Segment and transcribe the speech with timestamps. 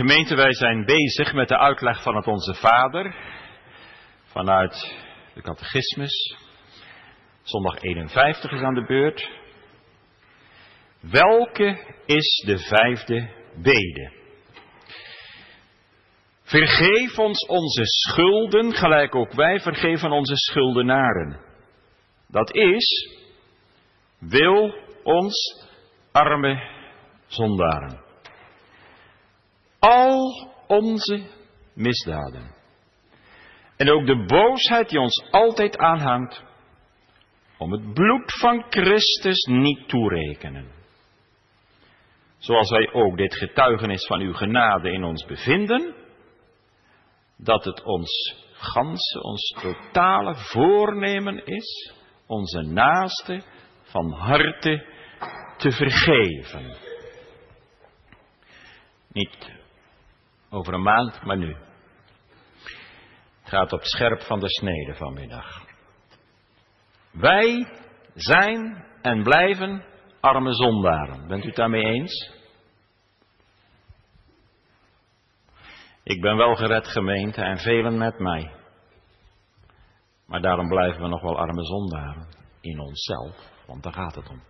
[0.00, 3.14] Gemeente, wij zijn bezig met de uitleg van het Onze Vader
[4.24, 4.94] vanuit
[5.34, 6.36] de catechismus.
[7.42, 9.30] Zondag 51 is aan de beurt.
[11.00, 13.30] Welke is de vijfde
[13.62, 14.12] bede?
[16.42, 21.40] Vergeef ons onze schulden, gelijk ook wij vergeven onze schuldenaren.
[22.28, 23.18] Dat is,
[24.18, 25.66] wil ons
[26.12, 26.62] arme
[27.26, 28.09] zondaren.
[29.80, 31.26] Al onze
[31.74, 32.54] misdaden.
[33.76, 36.42] En ook de boosheid die ons altijd aanhangt,
[37.58, 40.70] om het bloed van Christus niet toerekenen.
[42.38, 45.94] Zoals wij ook dit getuigenis van uw genade in ons bevinden,
[47.36, 51.94] dat het ons ganse, ons totale voornemen is,
[52.26, 53.42] onze naaste
[53.82, 54.86] van harte
[55.56, 56.76] te vergeven.
[59.12, 59.59] Niet
[60.50, 61.56] over een maand, maar nu.
[63.42, 65.64] Gaat op scherp van de snede vanmiddag.
[67.10, 67.68] Wij
[68.14, 69.84] zijn en blijven
[70.20, 71.28] arme zondaren.
[71.28, 72.38] Bent u het daarmee eens?
[76.02, 78.52] Ik ben wel gered gemeente en velen met mij.
[80.26, 82.26] Maar daarom blijven we nog wel arme zondaren
[82.60, 83.36] in onszelf,
[83.66, 84.42] want daar gaat het om.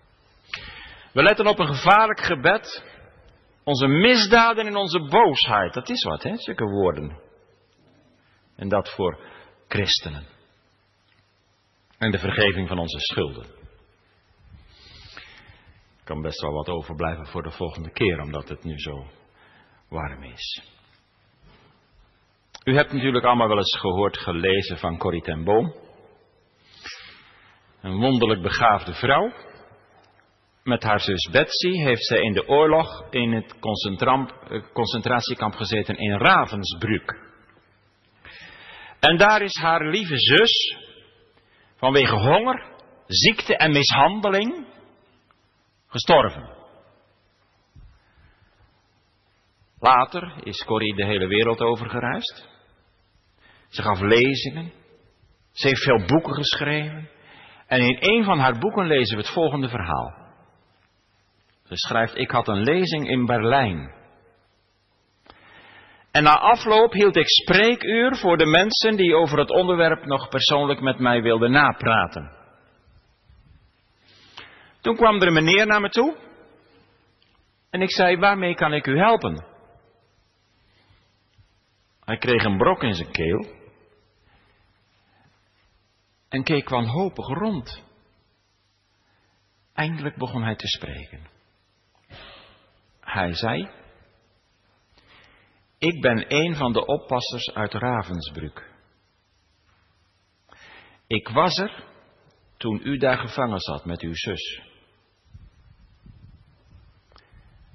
[1.12, 2.84] We letten op een gevaarlijk gebed.
[3.70, 5.74] Onze misdaden en onze boosheid.
[5.74, 7.20] Dat is wat, hè, zulke woorden.
[8.56, 9.18] En dat voor
[9.68, 10.26] christenen.
[11.98, 13.44] En de vergeving van onze schulden.
[15.98, 19.06] Ik kan best wel wat overblijven voor de volgende keer, omdat het nu zo
[19.88, 20.62] warm is.
[22.64, 25.74] U hebt natuurlijk allemaal wel eens gehoord, gelezen van Corrie ten Boom.
[27.80, 29.32] Een wonderlijk begaafde vrouw.
[30.62, 36.18] Met haar zus Betsy heeft zij in de oorlog in het eh, concentratiekamp gezeten in
[36.18, 37.28] Ravensbrück.
[39.00, 40.76] En daar is haar lieve zus
[41.76, 42.64] vanwege honger,
[43.06, 44.66] ziekte en mishandeling
[45.86, 46.58] gestorven.
[49.78, 52.48] Later is Corrie de hele wereld overgereisd.
[53.68, 54.72] Ze gaf lezingen.
[55.52, 57.08] Ze heeft veel boeken geschreven.
[57.66, 60.19] En in een van haar boeken lezen we het volgende verhaal.
[61.70, 63.94] Ze schrijft, ik had een lezing in Berlijn.
[66.10, 70.80] En na afloop hield ik spreekuur voor de mensen die over het onderwerp nog persoonlijk
[70.80, 72.30] met mij wilden napraten.
[74.80, 76.16] Toen kwam er een meneer naar me toe.
[77.70, 79.44] En ik zei, waarmee kan ik u helpen?
[82.04, 83.46] Hij kreeg een brok in zijn keel
[86.28, 87.84] en keek wanhopig rond.
[89.74, 91.38] Eindelijk begon hij te spreken.
[93.10, 93.70] Hij zei:
[95.78, 98.70] Ik ben een van de oppassers uit Ravensbrück.
[101.06, 101.84] Ik was er
[102.56, 104.62] toen u daar gevangen zat met uw zus.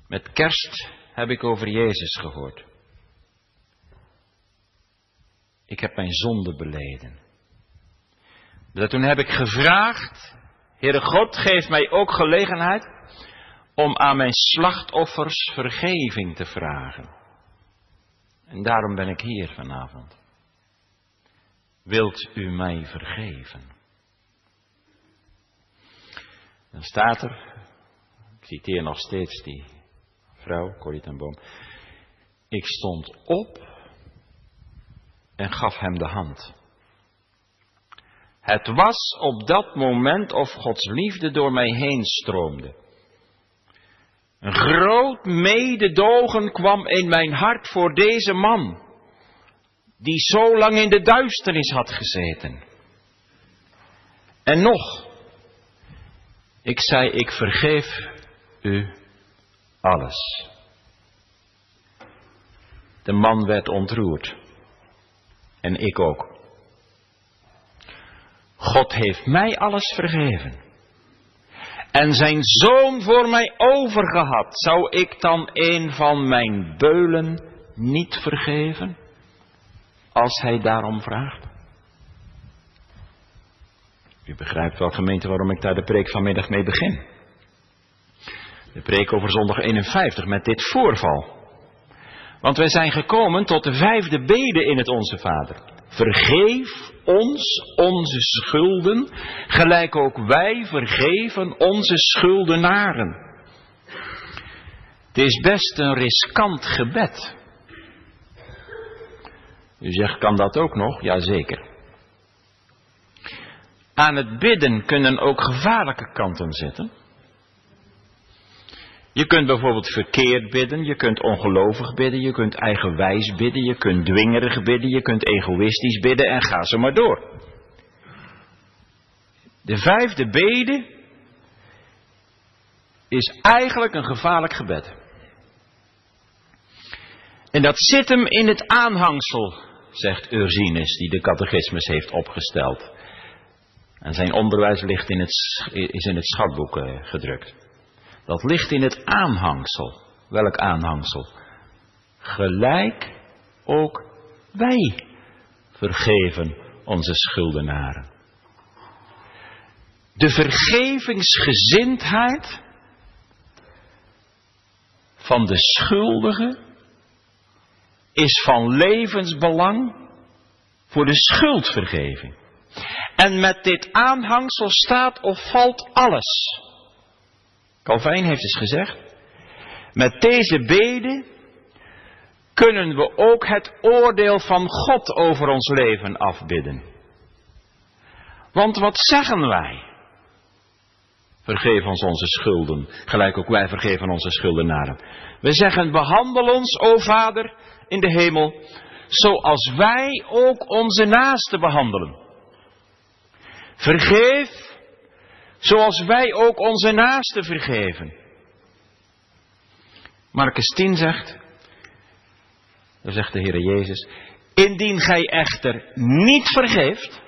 [0.07, 2.65] Met kerst heb ik over Jezus gehoord.
[5.65, 7.19] Ik heb mijn zonde beleden.
[8.73, 10.35] Dus toen heb ik gevraagd,
[10.77, 12.93] Heere God, geef mij ook gelegenheid
[13.75, 17.09] om aan mijn slachtoffers vergeving te vragen.
[18.45, 20.17] En daarom ben ik hier vanavond.
[21.83, 23.61] Wilt u mij vergeven?
[26.71, 27.53] Dan staat er,
[28.39, 29.65] ik citeer nog steeds die
[30.33, 31.37] vrouw, Corrie ten Boom.
[32.47, 33.67] Ik stond op
[35.35, 36.53] en gaf hem de hand.
[38.39, 42.84] Het was op dat moment of Gods liefde door mij heen stroomde.
[44.45, 48.81] Een groot mededogen kwam in mijn hart voor deze man,
[49.97, 52.63] die zo lang in de duisternis had gezeten.
[54.43, 55.07] En nog,
[56.61, 57.85] ik zei, ik vergeef
[58.61, 58.93] u
[59.81, 60.47] alles.
[63.03, 64.35] De man werd ontroerd.
[65.61, 66.37] En ik ook.
[68.55, 70.64] God heeft mij alles vergeven.
[71.95, 74.47] En zijn zoon voor mij overgehad.
[74.49, 77.43] Zou ik dan een van mijn beulen
[77.75, 78.97] niet vergeven?
[80.11, 81.47] Als hij daarom vraagt.
[84.25, 87.01] U begrijpt wel, gemeente, waarom ik daar de preek vanmiddag mee begin.
[88.73, 91.25] De preek over zondag 51 met dit voorval.
[92.41, 95.74] Want wij zijn gekomen tot de vijfde bede in het Onze Vader.
[95.95, 99.09] Vergeef ons onze schulden,
[99.47, 103.15] gelijk ook wij vergeven onze schuldenaren.
[105.07, 107.35] Het is best een riskant gebed.
[109.79, 111.01] U zegt, kan dat ook nog?
[111.01, 111.67] Jazeker.
[113.93, 116.91] Aan het bidden kunnen ook gevaarlijke kanten zitten.
[119.15, 124.05] Je kunt bijvoorbeeld verkeerd bidden, je kunt ongelovig bidden, je kunt eigenwijs bidden, je kunt
[124.05, 127.41] dwingerig bidden, je kunt egoïstisch bidden en ga zo maar door.
[129.61, 130.85] De vijfde bede
[133.07, 134.93] is eigenlijk een gevaarlijk gebed.
[137.51, 139.53] En dat zit hem in het aanhangsel,
[139.91, 142.91] zegt Ursinus, die de catechismus heeft opgesteld.
[143.99, 145.29] En zijn onderwijs ligt in het,
[145.71, 147.64] is in het schatboek eh, gedrukt.
[148.25, 150.01] Dat ligt in het aanhangsel.
[150.29, 151.27] Welk aanhangsel?
[152.17, 153.13] Gelijk
[153.65, 154.03] ook
[154.51, 155.07] wij
[155.71, 158.05] vergeven onze schuldenaren.
[160.13, 162.61] De vergevingsgezindheid
[165.15, 166.57] van de schuldige
[168.13, 169.95] is van levensbelang
[170.85, 172.35] voor de schuldvergeving.
[173.15, 176.63] En met dit aanhangsel staat of valt alles.
[177.85, 178.97] Calvijn heeft eens gezegd,
[179.93, 181.25] met deze bede
[182.53, 186.83] kunnen we ook het oordeel van God over ons leven afbidden.
[188.51, 189.83] Want wat zeggen wij?
[191.41, 194.99] Vergeef ons onze schulden, gelijk ook wij vergeven onze schuldenaren.
[195.41, 197.53] We zeggen, behandel ons, o Vader,
[197.87, 198.53] in de hemel,
[199.07, 202.15] zoals wij ook onze naasten behandelen.
[203.75, 204.74] Vergeef,
[205.65, 208.13] zoals wij ook onze naasten vergeven.
[210.31, 211.37] Marcus 10 zegt,
[213.01, 214.07] daar zegt de Heer Jezus,
[214.53, 217.21] indien gij echter niet vergeeft,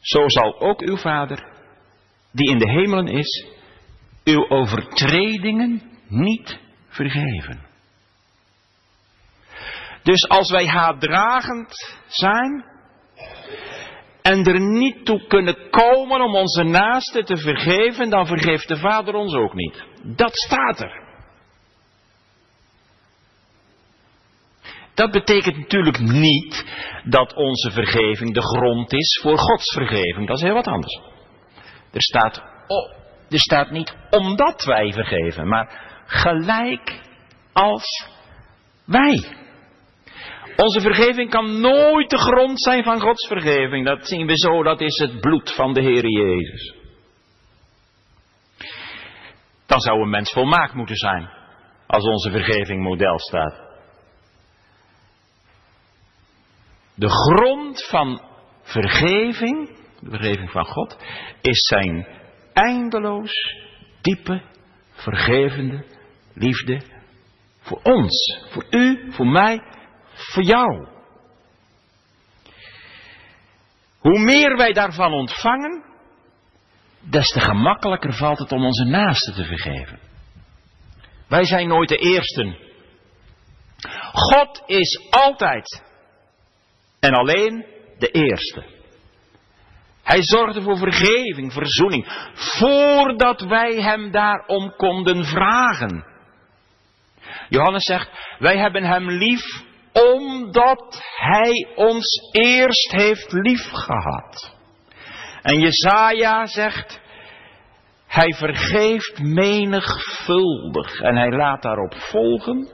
[0.00, 1.52] zo zal ook uw Vader,
[2.32, 3.46] die in de hemelen is,
[4.24, 6.58] uw overtredingen niet
[6.88, 7.66] vergeven.
[10.02, 12.64] Dus als wij haatdragend zijn
[14.24, 19.14] en er niet toe kunnen komen om onze naasten te vergeven, dan vergeeft de Vader
[19.14, 19.84] ons ook niet.
[20.02, 21.02] Dat staat er.
[24.94, 26.64] Dat betekent natuurlijk niet
[27.04, 30.26] dat onze vergeving de grond is voor Gods vergeving.
[30.26, 31.00] Dat is heel wat anders.
[31.92, 32.36] Er staat,
[33.28, 37.00] er staat niet omdat wij vergeven, maar gelijk
[37.52, 38.08] als
[38.84, 39.42] wij.
[40.56, 43.86] Onze vergeving kan nooit de grond zijn van Gods vergeving.
[43.86, 46.74] Dat zien we zo, dat is het bloed van de Heer Jezus.
[49.66, 51.30] Dan zou een mens volmaakt moeten zijn,
[51.86, 53.62] als onze vergeving model staat.
[56.94, 58.22] De grond van
[58.62, 59.68] vergeving,
[60.00, 60.96] de vergeving van God,
[61.40, 62.06] is zijn
[62.52, 63.32] eindeloos,
[64.00, 64.42] diepe,
[64.92, 65.84] vergevende
[66.34, 66.80] liefde
[67.58, 69.73] voor ons, voor u, voor mij
[70.14, 70.88] voor jou.
[73.98, 75.84] Hoe meer wij daarvan ontvangen,
[77.00, 79.98] des te gemakkelijker valt het om onze naasten te vergeven.
[81.28, 82.58] Wij zijn nooit de eersten.
[84.12, 85.82] God is altijd
[87.00, 87.66] en alleen
[87.98, 88.64] de eerste.
[90.02, 96.04] Hij zorgde voor vergeving, verzoening, voordat wij hem daarom konden vragen.
[97.48, 99.62] Johannes zegt, wij hebben hem lief
[100.02, 104.52] omdat hij ons eerst heeft liefgehad.
[105.42, 107.00] En Jezaja zegt,
[108.06, 112.68] hij vergeeft menigvuldig en hij laat daarop volgen,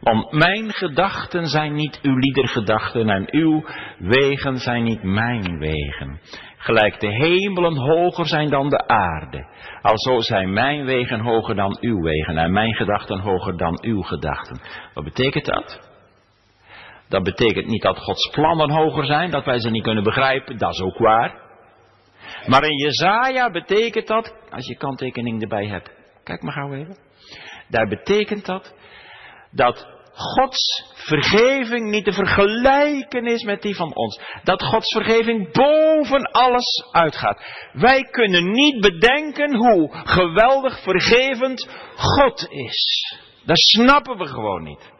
[0.00, 3.64] want mijn gedachten zijn niet uw liedergedachten en uw
[3.98, 6.20] wegen zijn niet mijn wegen.
[6.56, 9.46] Gelijk de hemelen hoger zijn dan de aarde.
[9.82, 14.60] Alzo zijn mijn wegen hoger dan uw wegen en mijn gedachten hoger dan uw gedachten.
[14.94, 15.89] Wat betekent dat?
[17.10, 20.72] Dat betekent niet dat Gods plannen hoger zijn, dat wij ze niet kunnen begrijpen, dat
[20.72, 21.48] is ook waar.
[22.46, 25.90] Maar in Jezaja betekent dat, als je kanttekening erbij hebt,
[26.24, 26.96] kijk maar gauw even.
[27.68, 28.74] Daar betekent dat,
[29.50, 34.20] dat Gods vergeving niet te vergelijken is met die van ons.
[34.42, 37.44] Dat Gods vergeving boven alles uitgaat.
[37.72, 43.14] Wij kunnen niet bedenken hoe geweldig vergevend God is.
[43.44, 44.98] Dat snappen we gewoon niet.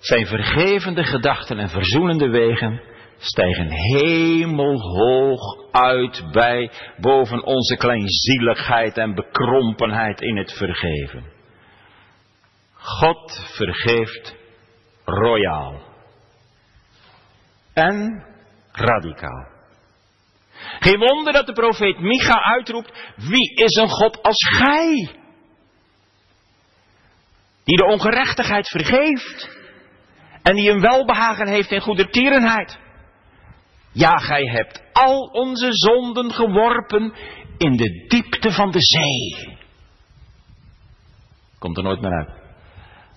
[0.00, 2.82] Zijn vergevende gedachten en verzoenende wegen
[3.18, 5.40] stijgen hemelhoog
[5.72, 11.24] uit bij boven onze kleinzieligheid en bekrompenheid in het vergeven.
[12.72, 14.36] God vergeeft
[15.04, 15.80] royaal
[17.72, 18.24] en
[18.72, 19.48] radicaal.
[20.78, 25.10] Geen wonder dat de profeet Micha uitroept, wie is een God als gij?
[27.64, 29.59] Die de ongerechtigheid vergeeft.
[30.42, 32.78] En die een welbehagen heeft in goedertierenheid.
[33.92, 37.14] Ja, gij hebt al onze zonden geworpen
[37.56, 39.58] in de diepte van de zee.
[41.58, 42.30] Komt er nooit meer uit.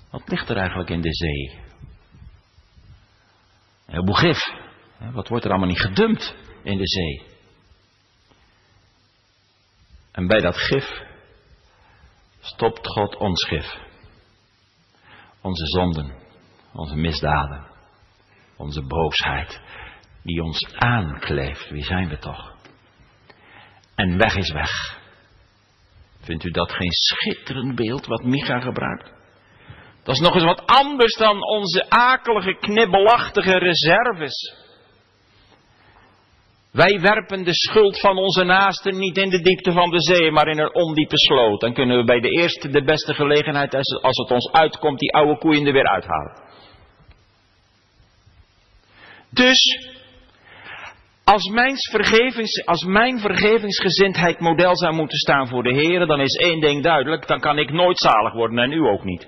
[0.09, 1.61] Wat ligt er eigenlijk in de zee?
[3.85, 4.51] Een heleboel gif.
[5.13, 7.21] Wat wordt er allemaal niet gedumpt in de zee?
[10.11, 11.01] En bij dat gif
[12.41, 13.77] stopt God ons gif.
[15.41, 16.22] Onze zonden,
[16.73, 17.65] onze misdaden,
[18.57, 19.61] onze boosheid,
[20.23, 21.69] die ons aankleeft.
[21.69, 22.51] Wie zijn we toch?
[23.95, 25.01] En weg is weg.
[26.19, 29.11] Vindt u dat geen schitterend beeld wat Micha gebruikt?
[30.03, 34.61] Dat is nog eens wat anders dan onze akelige, knibbelachtige reserves.
[36.71, 40.47] Wij werpen de schuld van onze naasten niet in de diepte van de zee, maar
[40.47, 41.59] in een ondiepe sloot.
[41.59, 45.37] Dan kunnen we bij de eerste, de beste gelegenheid, als het ons uitkomt, die oude
[45.37, 46.41] koeien er weer uithalen.
[49.33, 49.91] Dus,
[51.23, 51.75] als mijn,
[52.65, 57.27] als mijn vergevingsgezindheid model zou moeten staan voor de Heer, dan is één ding duidelijk,
[57.27, 59.27] dan kan ik nooit zalig worden en u ook niet.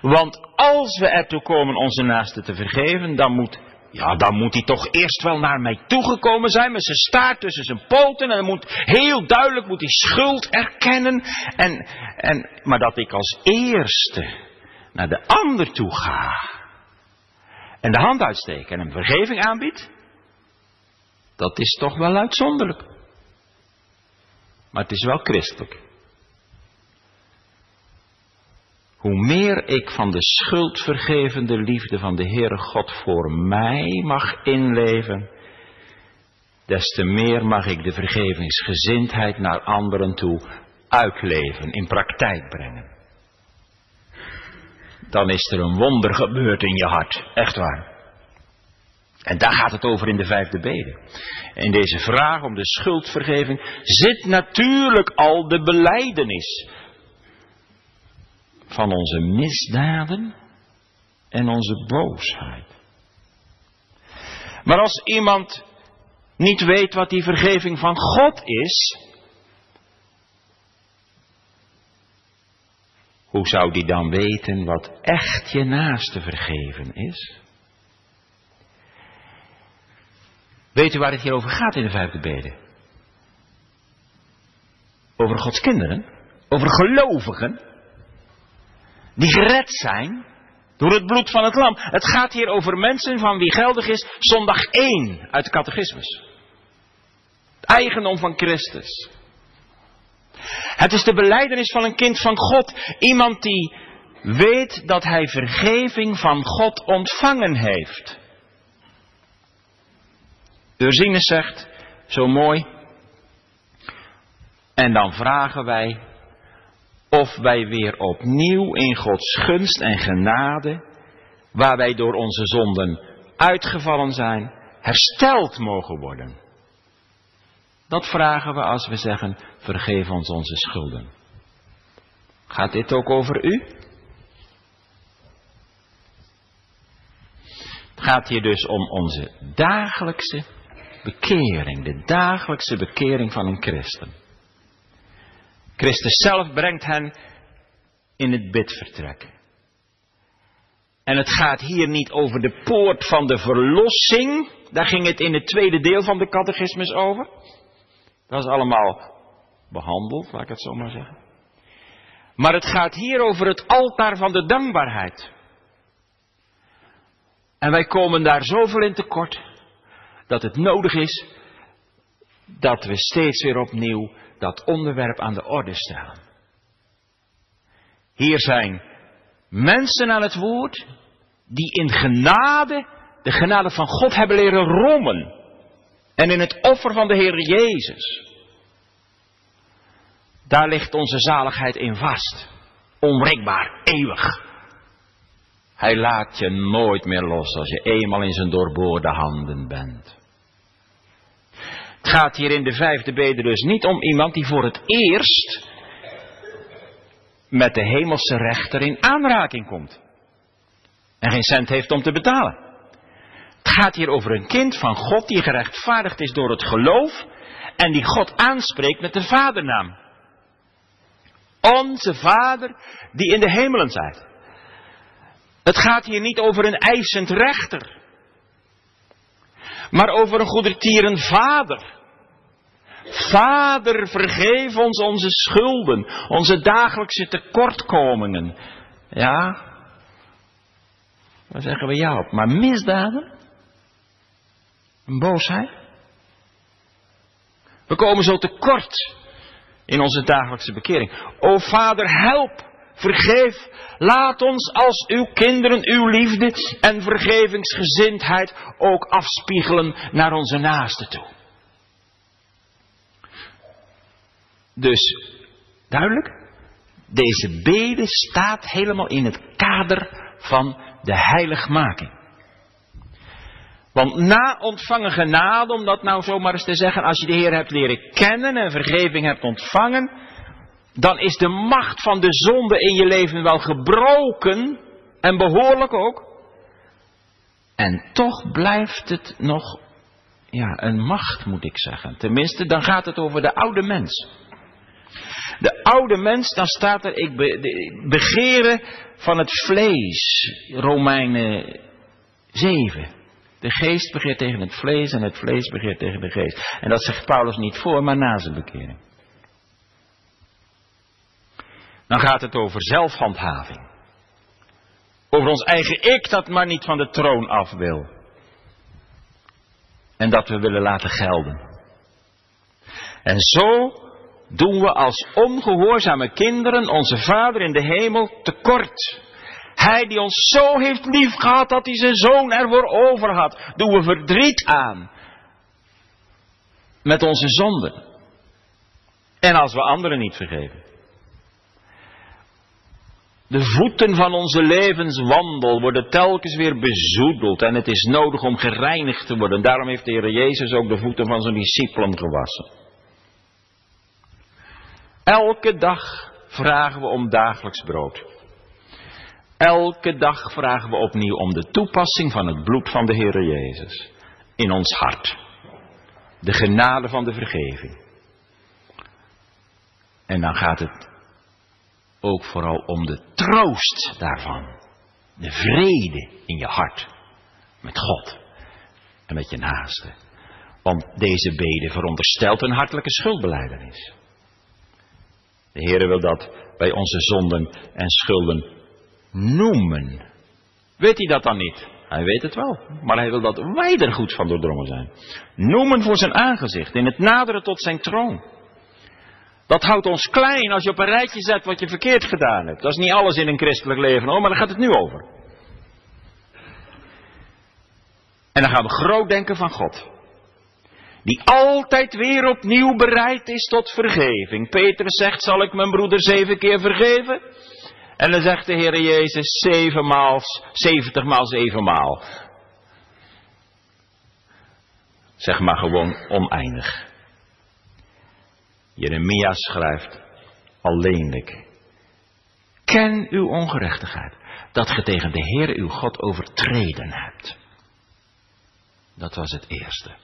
[0.00, 3.58] Want als we ertoe komen onze naasten te vergeven, dan moet,
[3.90, 7.64] ja, dan moet hij toch eerst wel naar mij toegekomen zijn met zijn staart tussen
[7.64, 8.30] zijn poten.
[8.30, 11.22] En moet heel duidelijk moet hij schuld erkennen.
[11.56, 11.86] En,
[12.16, 14.46] en, maar dat ik als eerste
[14.92, 16.32] naar de ander toe ga.
[17.80, 19.90] En de hand uitsteek en hem vergeving aanbied.
[21.36, 22.82] Dat is toch wel uitzonderlijk.
[24.70, 25.80] Maar het is wel christelijk.
[28.96, 35.30] Hoe meer ik van de schuldvergevende liefde van de Heere God voor mij mag inleven,
[36.66, 40.40] des te meer mag ik de vergevingsgezindheid naar anderen toe
[40.88, 42.97] uitleven, in praktijk brengen.
[45.10, 47.96] Dan is er een wonder gebeurd in je hart, echt waar.
[49.22, 50.98] En daar gaat het over in de vijfde bede.
[51.54, 56.68] In deze vraag om de schuldvergeving zit natuurlijk al de beleidenis
[58.66, 60.34] van onze misdaden
[61.28, 62.66] en onze boosheid.
[64.64, 65.64] Maar als iemand
[66.36, 69.07] niet weet wat die vergeving van God is,
[73.28, 77.38] hoe zou die dan weten wat echt je naaste vergeven is?
[80.72, 82.54] Weet u waar het hier over gaat in de vijfde bede?
[85.16, 86.04] Over Gods kinderen,
[86.48, 87.60] over gelovigen
[89.14, 90.24] die gered zijn
[90.76, 91.76] door het bloed van het lam.
[91.76, 96.22] Het gaat hier over mensen van wie geldig is zondag 1 uit de catechismus.
[97.60, 99.10] Het eigendom van Christus.
[100.76, 102.74] Het is de beleidenis van een kind van God.
[102.98, 103.74] Iemand die
[104.22, 108.18] weet dat hij vergeving van God ontvangen heeft.
[110.76, 111.68] Urzines zegt,
[112.06, 112.66] zo mooi.
[114.74, 116.00] En dan vragen wij,
[117.08, 120.84] of wij weer opnieuw in Gods gunst en genade,
[121.52, 123.00] waar wij door onze zonden
[123.36, 126.47] uitgevallen zijn, hersteld mogen worden.
[127.88, 131.08] Dat vragen we als we zeggen, vergeef ons onze schulden.
[132.46, 133.64] Gaat dit ook over u?
[137.94, 140.44] Het gaat hier dus om onze dagelijkse
[141.02, 144.12] bekering, de dagelijkse bekering van een christen.
[145.76, 147.12] Christus zelf brengt hen
[148.16, 149.28] in het bidvertrek.
[151.04, 154.50] En het gaat hier niet over de poort van de verlossing.
[154.70, 157.28] Daar ging het in het tweede deel van de catechismus over.
[158.28, 159.16] Dat is allemaal
[159.70, 161.16] behandeld, laat ik het zo maar zeggen.
[162.34, 165.32] Maar het gaat hier over het altaar van de dankbaarheid.
[167.58, 169.40] En wij komen daar zoveel in tekort
[170.26, 171.26] dat het nodig is
[172.46, 176.18] dat we steeds weer opnieuw dat onderwerp aan de orde stellen.
[178.14, 178.82] Hier zijn
[179.48, 180.86] mensen aan het woord
[181.46, 182.86] die in genade,
[183.22, 185.37] de genade van God hebben leren rommen.
[186.18, 188.22] En in het offer van de Heer Jezus.
[190.48, 192.48] Daar ligt onze zaligheid in vast.
[192.98, 194.42] Onwrikbaar, eeuwig.
[195.76, 200.16] Hij laat je nooit meer los als je eenmaal in zijn doorboorde handen bent.
[202.00, 205.68] Het gaat hier in de vijfde bede dus niet om iemand die voor het eerst
[207.48, 210.00] met de hemelse rechter in aanraking komt.
[211.18, 212.67] En geen cent heeft om te betalen.
[213.68, 217.24] Het gaat hier over een kind van God die gerechtvaardigd is door het geloof
[217.76, 219.96] en die God aanspreekt met de vadernaam.
[221.60, 222.76] Onze Vader
[223.12, 224.26] die in de hemelen zijt.
[225.62, 227.96] Het gaat hier niet over een eisend rechter.
[229.90, 231.94] Maar over een goedertieren vader.
[233.04, 238.56] Vader, vergeef ons onze schulden, onze dagelijkse tekortkomingen.
[239.08, 239.62] Ja,
[241.48, 242.32] waar zeggen we ja op?
[242.32, 243.36] Maar misdaden?
[245.08, 245.70] Een boosheid?
[247.86, 249.16] We komen zo tekort
[249.84, 251.12] in onze dagelijkse bekering.
[251.40, 259.94] O Vader, help, vergeef, laat ons als uw kinderen uw liefde en vergevingsgezindheid ook afspiegelen
[260.12, 261.26] naar onze naasten toe.
[264.74, 265.16] Dus,
[265.88, 266.30] duidelijk,
[267.06, 272.17] deze bede staat helemaal in het kader van de heiligmaking.
[273.98, 277.54] Want na ontvangen genade, om dat nou zomaar eens te zeggen, als je de Heer
[277.54, 280.10] hebt leren kennen en vergeving hebt ontvangen,
[280.94, 284.78] dan is de macht van de zonde in je leven wel gebroken
[285.20, 286.24] en behoorlijk ook.
[287.76, 289.80] En toch blijft het nog
[290.50, 292.16] ja, een macht, moet ik zeggen.
[292.18, 294.28] Tenminste, dan gaat het over de oude mens.
[295.58, 297.36] De oude mens, dan staat er, ik
[298.08, 298.82] begeren
[299.16, 301.80] van het vlees, Romeinen
[302.50, 303.17] 7.
[303.60, 306.78] De geest begeert tegen het vlees en het vlees begeert tegen de geest.
[306.80, 308.98] En dat zegt Paulus niet voor, maar na zijn bekering.
[312.06, 313.88] Dan gaat het over zelfhandhaving.
[315.30, 318.06] Over ons eigen ik dat maar niet van de troon af wil.
[320.16, 321.60] En dat we willen laten gelden.
[323.22, 323.92] En zo
[324.48, 329.20] doen we als ongehoorzame kinderen onze Vader in de hemel tekort.
[329.78, 333.92] Hij die ons zo heeft lief gehad dat hij zijn zoon ervoor over had, doen
[333.92, 335.10] we verdriet aan.
[337.02, 338.02] Met onze zonden.
[339.40, 340.82] En als we anderen niet vergeven.
[343.46, 349.26] De voeten van onze levenswandel worden telkens weer bezoedeld en het is nodig om gereinigd
[349.26, 349.62] te worden.
[349.62, 352.70] Daarom heeft de Heer Jezus ook de voeten van zijn discipelen gewassen.
[355.24, 358.37] Elke dag vragen we om dagelijks brood.
[359.58, 364.12] Elke dag vragen we opnieuw om de toepassing van het bloed van de Heer Jezus
[364.56, 365.36] in ons hart.
[366.40, 368.04] De genade van de vergeving.
[370.26, 371.08] En dan gaat het
[372.20, 374.66] ook vooral om de troost daarvan.
[375.34, 377.06] De vrede in je hart.
[377.80, 378.38] Met God.
[379.26, 380.14] En met je naaste.
[380.82, 384.12] Want deze bede veronderstelt een hartelijke schuldbeleidenis.
[385.72, 388.77] De Heer wil dat wij onze zonden en schulden
[389.38, 390.26] noemen.
[390.96, 391.86] Weet hij dat dan niet?
[392.08, 395.10] Hij weet het wel, maar hij wil dat wij er goed van doordrongen zijn.
[395.54, 398.42] Noemen voor zijn aangezicht, in het naderen tot zijn troon.
[399.66, 402.82] Dat houdt ons klein als je op een rijtje zet wat je verkeerd gedaan hebt.
[402.82, 405.24] Dat is niet alles in een christelijk leven, hoor, maar daar gaat het nu over.
[408.52, 410.16] En dan gaan we groot denken van God
[411.28, 414.68] die altijd weer opnieuw bereid is tot vergeving.
[414.68, 417.40] Petrus zegt, zal ik mijn broeder zeven keer vergeven?
[418.18, 420.40] En dan zegt de Heer Jezus, zevenmaal,
[420.72, 422.22] zeventigmaal zevenmaal.
[425.36, 427.06] Zeg maar gewoon oneindig.
[428.94, 430.20] Jeremia schrijft,
[430.80, 431.66] alleenlijk.
[432.84, 434.34] Ken uw ongerechtigheid,
[434.72, 437.58] dat ge tegen de Heer uw God overtreden hebt.
[439.14, 440.16] Dat was het eerste.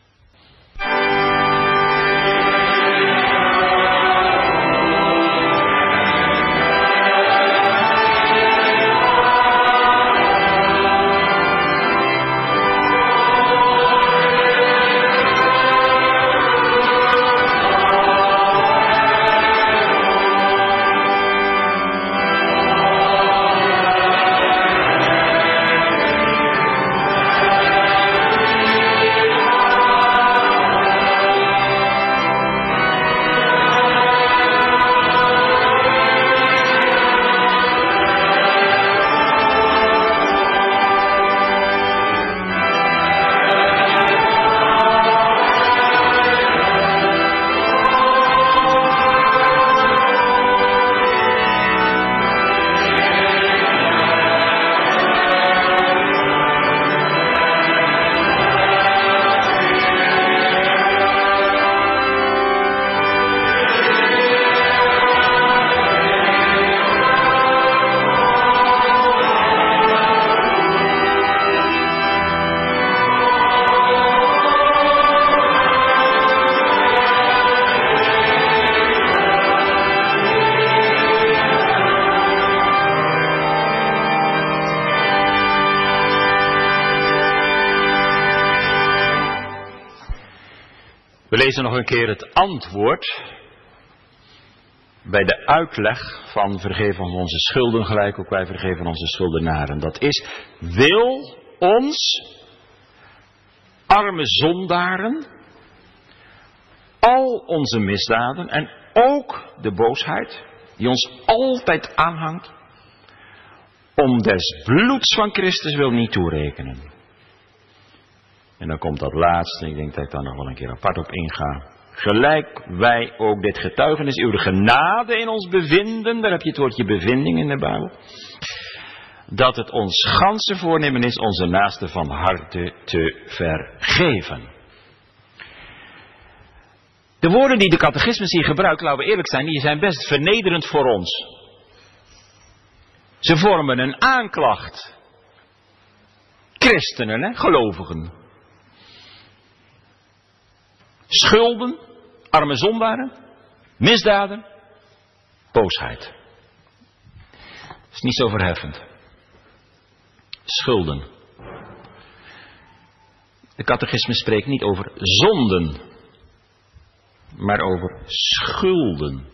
[91.45, 93.23] Lezen nog een keer het antwoord
[95.03, 99.79] bij de uitleg van vergeven onze schulden, gelijk ook wij vergeven onze schuldenaren.
[99.79, 100.27] Dat is,
[100.59, 102.23] wil ons,
[103.87, 105.27] arme zondaren,
[107.01, 110.43] al onze misdaden en ook de boosheid
[110.77, 112.53] die ons altijd aanhangt,
[113.95, 116.94] om des bloeds van Christus wil niet toerekenen.
[118.65, 120.99] En dan komt dat laatste, ik denk dat ik daar nog wel een keer apart
[120.99, 121.63] op inga.
[121.91, 126.85] Gelijk wij ook dit getuigenis, uw genade in ons bevinden, daar heb je het woordje
[126.85, 127.91] bevinding in de Bijbel.
[129.27, 134.49] Dat het ons ganse voornemen is onze naaste van harte te vergeven.
[137.21, 140.67] De woorden die de catechismus hier gebruikt, laten we eerlijk zijn, die zijn best vernederend
[140.67, 141.27] voor ons.
[143.19, 144.95] Ze vormen een aanklacht.
[146.53, 148.24] Christenen, hè, gelovigen.
[151.15, 151.79] Schulden,
[152.31, 153.13] arme zondaren,
[153.77, 154.45] misdaden,
[155.53, 156.13] boosheid.
[157.61, 158.83] Dat is niet zo verheffend.
[160.45, 161.05] Schulden.
[163.57, 165.81] De catechisme spreekt niet over zonden,
[167.37, 169.33] maar over schulden.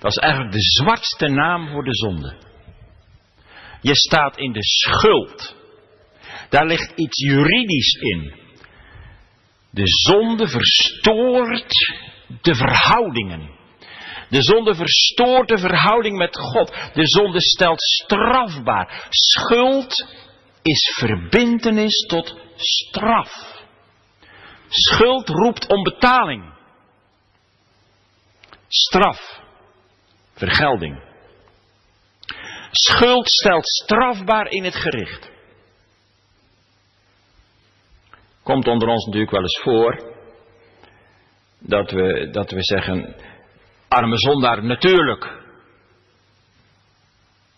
[0.00, 2.36] Dat is eigenlijk de zwartste naam voor de zonde.
[3.80, 5.56] Je staat in de schuld.
[6.48, 8.46] Daar ligt iets juridisch in.
[9.70, 11.74] De zonde verstoort
[12.42, 13.50] de verhoudingen.
[14.28, 16.74] De zonde verstoort de verhouding met God.
[16.94, 19.06] De zonde stelt strafbaar.
[19.10, 20.06] Schuld
[20.62, 23.56] is verbintenis tot straf.
[24.68, 26.52] Schuld roept om betaling.
[28.68, 29.40] Straf.
[30.34, 31.02] Vergelding.
[32.70, 35.30] Schuld stelt strafbaar in het gericht.
[38.48, 40.12] Komt onder ons natuurlijk wel eens voor
[41.58, 43.16] dat we, dat we zeggen,
[43.88, 45.42] arme zondaar, natuurlijk.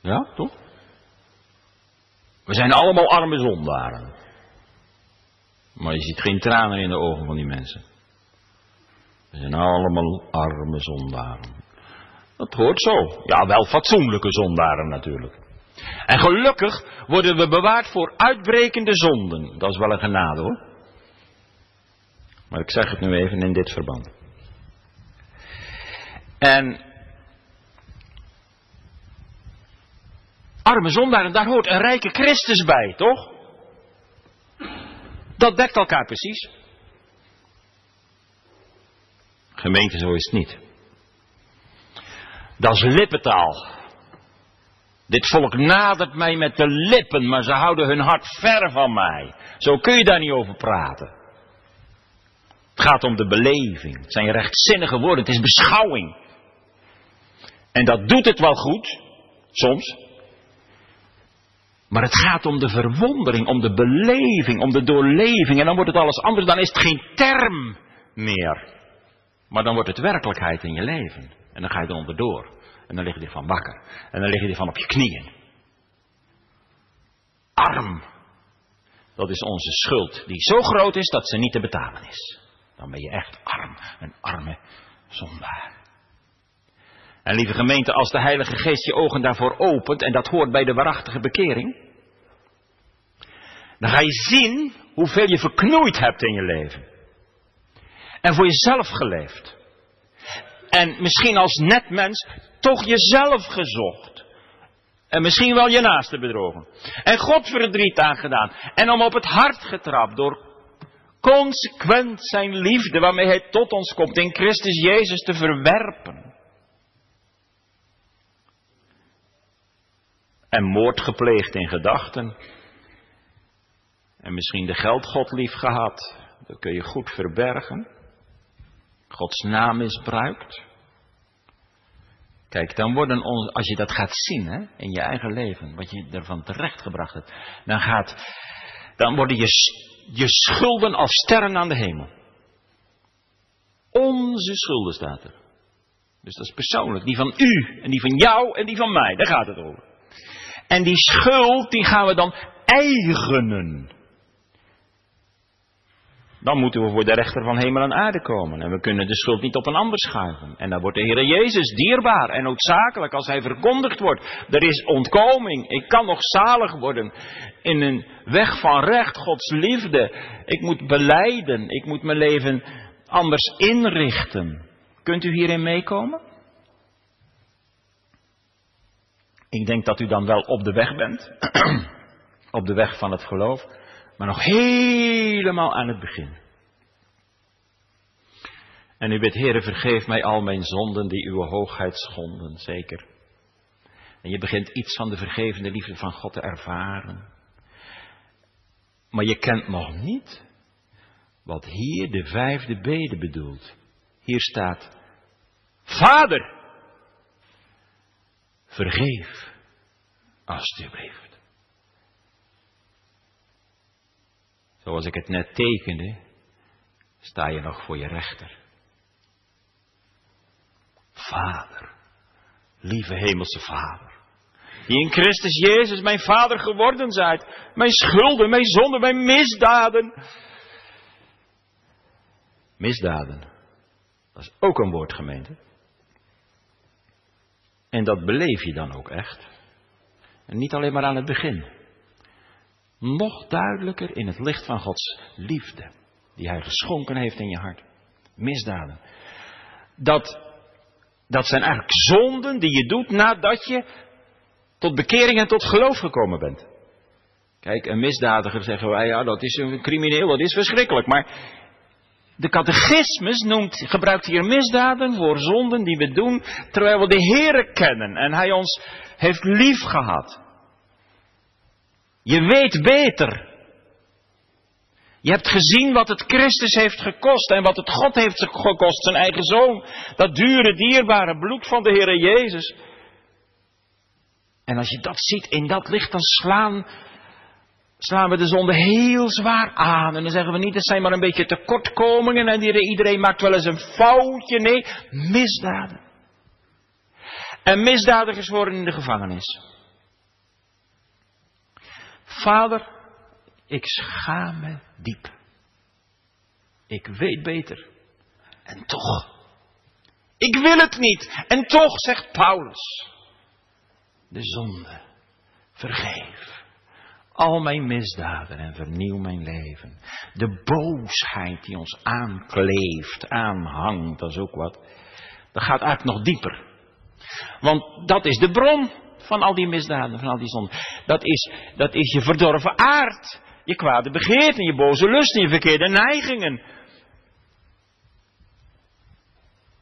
[0.01, 0.53] Ja, toch?
[2.45, 4.13] We zijn allemaal arme zondaren.
[5.75, 7.83] Maar je ziet geen tranen in de ogen van die mensen.
[9.31, 11.55] We zijn allemaal arme zondaren.
[12.37, 13.23] Dat hoort zo.
[13.25, 15.39] Ja, wel fatsoenlijke zondaren natuurlijk.
[16.07, 19.59] En gelukkig worden we bewaard voor uitbrekende zonden.
[19.59, 20.70] Dat is wel een genade hoor.
[22.51, 24.11] Maar ik zeg het nu even in dit verband.
[26.39, 26.81] En
[30.63, 33.33] arme zondaren, daar hoort een rijke Christus bij, toch?
[35.37, 36.49] Dat dekt elkaar precies.
[39.55, 40.59] Gemeente, zo is het niet.
[42.57, 43.67] Dat is lippentaal.
[45.07, 49.35] Dit volk nadert mij met de lippen, maar ze houden hun hart ver van mij.
[49.59, 51.20] Zo kun je daar niet over praten.
[52.81, 54.01] Het gaat om de beleving.
[54.01, 55.25] Het zijn rechtzinnige woorden.
[55.25, 56.17] Het is beschouwing.
[57.73, 59.01] En dat doet het wel goed,
[59.51, 59.97] soms.
[61.89, 65.59] Maar het gaat om de verwondering, om de beleving, om de doorleving.
[65.59, 66.47] En dan wordt het alles anders.
[66.47, 67.77] Dan is het geen term
[68.15, 68.75] meer.
[69.49, 71.31] Maar dan wordt het werkelijkheid in je leven.
[71.53, 72.51] En dan ga je er onderdoor.
[72.87, 73.83] En dan lig je ervan wakker.
[74.11, 75.31] En dan lig je ervan op je knieën.
[77.55, 78.03] Arm.
[79.15, 82.41] Dat is onze schuld, die zo groot is dat ze niet te betalen is.
[82.81, 84.59] Dan ben je echt arm, een arme
[85.09, 85.73] zondaar.
[87.23, 90.65] En lieve gemeente, als de Heilige Geest je ogen daarvoor opent, en dat hoort bij
[90.65, 91.77] de waarachtige bekering,
[93.79, 96.85] dan ga je zien hoeveel je verknoeid hebt in je leven.
[98.21, 99.57] En voor jezelf geleefd.
[100.69, 102.27] En misschien als net mens
[102.61, 104.25] toch jezelf gezocht.
[105.09, 106.67] En misschien wel je naaste bedrogen.
[107.03, 108.53] En God verdriet aangedaan.
[108.75, 110.50] En om op het hart getrapt door
[111.21, 116.35] consequent zijn liefde waarmee hij tot ons komt in Christus Jezus te verwerpen.
[120.49, 122.37] En moord gepleegd in gedachten.
[124.19, 126.17] En misschien de geldgod lief gehad.
[126.47, 127.89] Dat kun je goed verbergen.
[129.09, 130.63] Gods naam misbruikt.
[132.49, 135.91] Kijk, dan worden ons, als je dat gaat zien hè, in je eigen leven, wat
[135.91, 137.33] je ervan terechtgebracht hebt,
[137.65, 138.17] dan, gaat,
[138.97, 139.47] dan worden je
[140.13, 142.09] je schulden als sterren aan de hemel.
[143.91, 145.35] Onze schulden staat er.
[146.23, 147.05] Dus dat is persoonlijk.
[147.05, 149.15] Die van u en die van jou en die van mij.
[149.15, 149.83] Daar gaat het over.
[150.67, 153.91] En die schuld, die gaan we dan eigenen.
[156.41, 158.63] Dan moeten we voor de rechter van hemel en aarde komen.
[158.63, 160.55] En we kunnen de schuld niet op een ander schuiven.
[160.57, 164.47] En dan wordt de Heer Jezus dierbaar en noodzakelijk als Hij verkondigd wordt.
[164.51, 165.69] Er is ontkoming.
[165.69, 167.13] Ik kan nog zalig worden
[167.63, 170.15] in een weg van recht, Gods liefde.
[170.45, 171.69] Ik moet beleiden.
[171.69, 172.63] Ik moet mijn leven
[173.07, 174.69] anders inrichten.
[175.03, 176.21] Kunt u hierin meekomen?
[179.51, 181.31] Ik denk dat u dan wel op de weg bent,
[182.61, 183.67] op de weg van het geloof,
[184.21, 186.37] maar nog helemaal aan het begin.
[188.99, 193.07] En u bidt, Heere, vergeef mij al mijn zonden die uw hoogheid schonden, zeker.
[194.23, 197.33] En je begint iets van de vergevende liefde van God te ervaren.
[199.11, 200.45] Maar je kent nog niet
[201.45, 203.77] wat hier de vijfde bede bedoelt.
[204.23, 204.99] Hier staat,
[205.83, 206.55] Vader,
[208.67, 209.53] vergeef,
[210.45, 211.30] alstublieft.
[214.83, 216.17] Zoals ik het net tekende,
[217.21, 218.59] sta je nog voor je rechter.
[221.13, 221.93] Vader,
[222.81, 224.13] lieve hemelse Vader,
[224.87, 230.13] die in Christus Jezus mijn Vader geworden zijt, mijn schulden, mijn zonden, mijn misdaden.
[232.77, 233.41] Misdaden,
[234.33, 235.57] dat is ook een woord gemeente.
[237.91, 239.49] En dat beleef je dan ook echt.
[240.47, 241.80] En niet alleen maar aan het begin.
[243.01, 245.91] Nog duidelijker in het licht van Gods liefde,
[246.37, 247.83] die Hij geschonken heeft in je hart.
[248.35, 249.01] Misdaden.
[249.97, 250.49] Dat
[251.31, 253.85] dat zijn eigenlijk zonden die je doet nadat je
[254.79, 256.67] tot bekering en tot geloof gekomen bent.
[257.61, 261.07] Kijk, een misdadiger zeggen wij, ja, dat is een crimineel, dat is verschrikkelijk.
[261.07, 261.27] Maar
[262.37, 267.73] de catechismus noemt, gebruikt hier misdaden voor zonden die we doen terwijl we de Heere
[267.73, 268.81] kennen en Hij ons
[269.17, 270.41] heeft lief gehad.
[272.23, 273.51] Je weet beter
[275.23, 279.17] je hebt gezien wat het Christus heeft gekost en wat het God heeft gekost, zijn
[279.17, 279.85] eigen zoon.
[280.17, 282.75] Dat dure, dierbare bloed van de Heere Jezus.
[284.65, 286.87] En als je dat ziet in dat licht, dan slaan,
[287.99, 290.17] slaan we de zonde heel zwaar aan.
[290.17, 293.55] En dan zeggen we niet, het zijn maar een beetje tekortkomingen en iedereen maakt wel
[293.55, 294.59] eens een foutje.
[294.61, 296.01] Nee, misdaden.
[297.63, 299.61] En misdadigers worden in de gevangenis.
[302.43, 302.89] Vader,
[303.67, 305.39] ik schaam me diep.
[306.87, 307.87] Ik weet beter.
[308.63, 309.39] En toch.
[310.37, 311.45] Ik wil het niet.
[311.49, 313.09] En toch, zegt Paulus.
[314.29, 315.01] De zonde.
[315.73, 316.63] Vergeef.
[317.33, 319.99] Al mijn misdaden en vernieuw mijn leven.
[320.35, 324.79] De boosheid die ons aankleeft, aanhangt, dat is ook wat.
[325.53, 326.65] Dat gaat eigenlijk nog dieper.
[327.61, 328.91] Want dat is de bron
[329.27, 330.77] van al die misdaden, van al die zonden.
[331.07, 335.89] Dat is, dat is je verdorven aard je kwade begeerten, je boze lusten, je verkeerde
[335.89, 336.63] neigingen.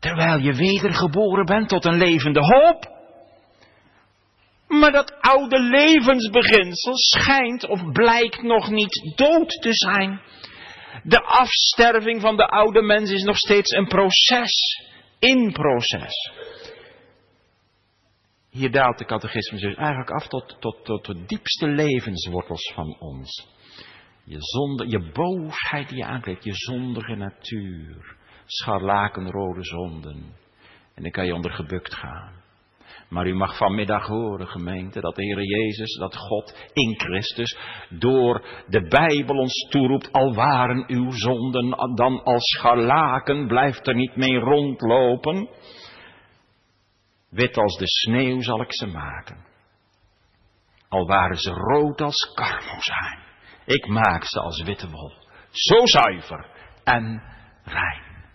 [0.01, 2.97] Terwijl je wedergeboren bent tot een levende hoop.
[4.69, 10.21] Maar dat oude levensbeginsel schijnt of blijkt nog niet dood te zijn.
[11.03, 14.85] De afsterving van de oude mens is nog steeds een proces,
[15.19, 16.33] in proces.
[18.59, 23.49] Hier daalt de catechismus dus eigenlijk af tot, tot, tot de diepste levenswortels van ons.
[24.25, 28.17] Je, zonde, je boosheid die je aankleedt, je zondige natuur.
[28.47, 30.37] Scharlakenrode zonden.
[30.95, 32.33] En dan kan je onder gebukt gaan.
[33.09, 38.47] Maar u mag vanmiddag horen, gemeente, dat de Heer Jezus, dat God in Christus door
[38.67, 44.39] de Bijbel ons toeroept, al waren uw zonden dan als scharlaken, blijft er niet mee
[44.39, 45.49] rondlopen.
[47.29, 49.47] Wit als de sneeuw zal ik ze maken.
[50.89, 53.27] Al waren ze rood als karmozijn.
[53.65, 55.13] Ik maak ze als witte wol.
[55.51, 56.51] Zo zuiver
[56.85, 57.23] en
[57.65, 58.27] rein.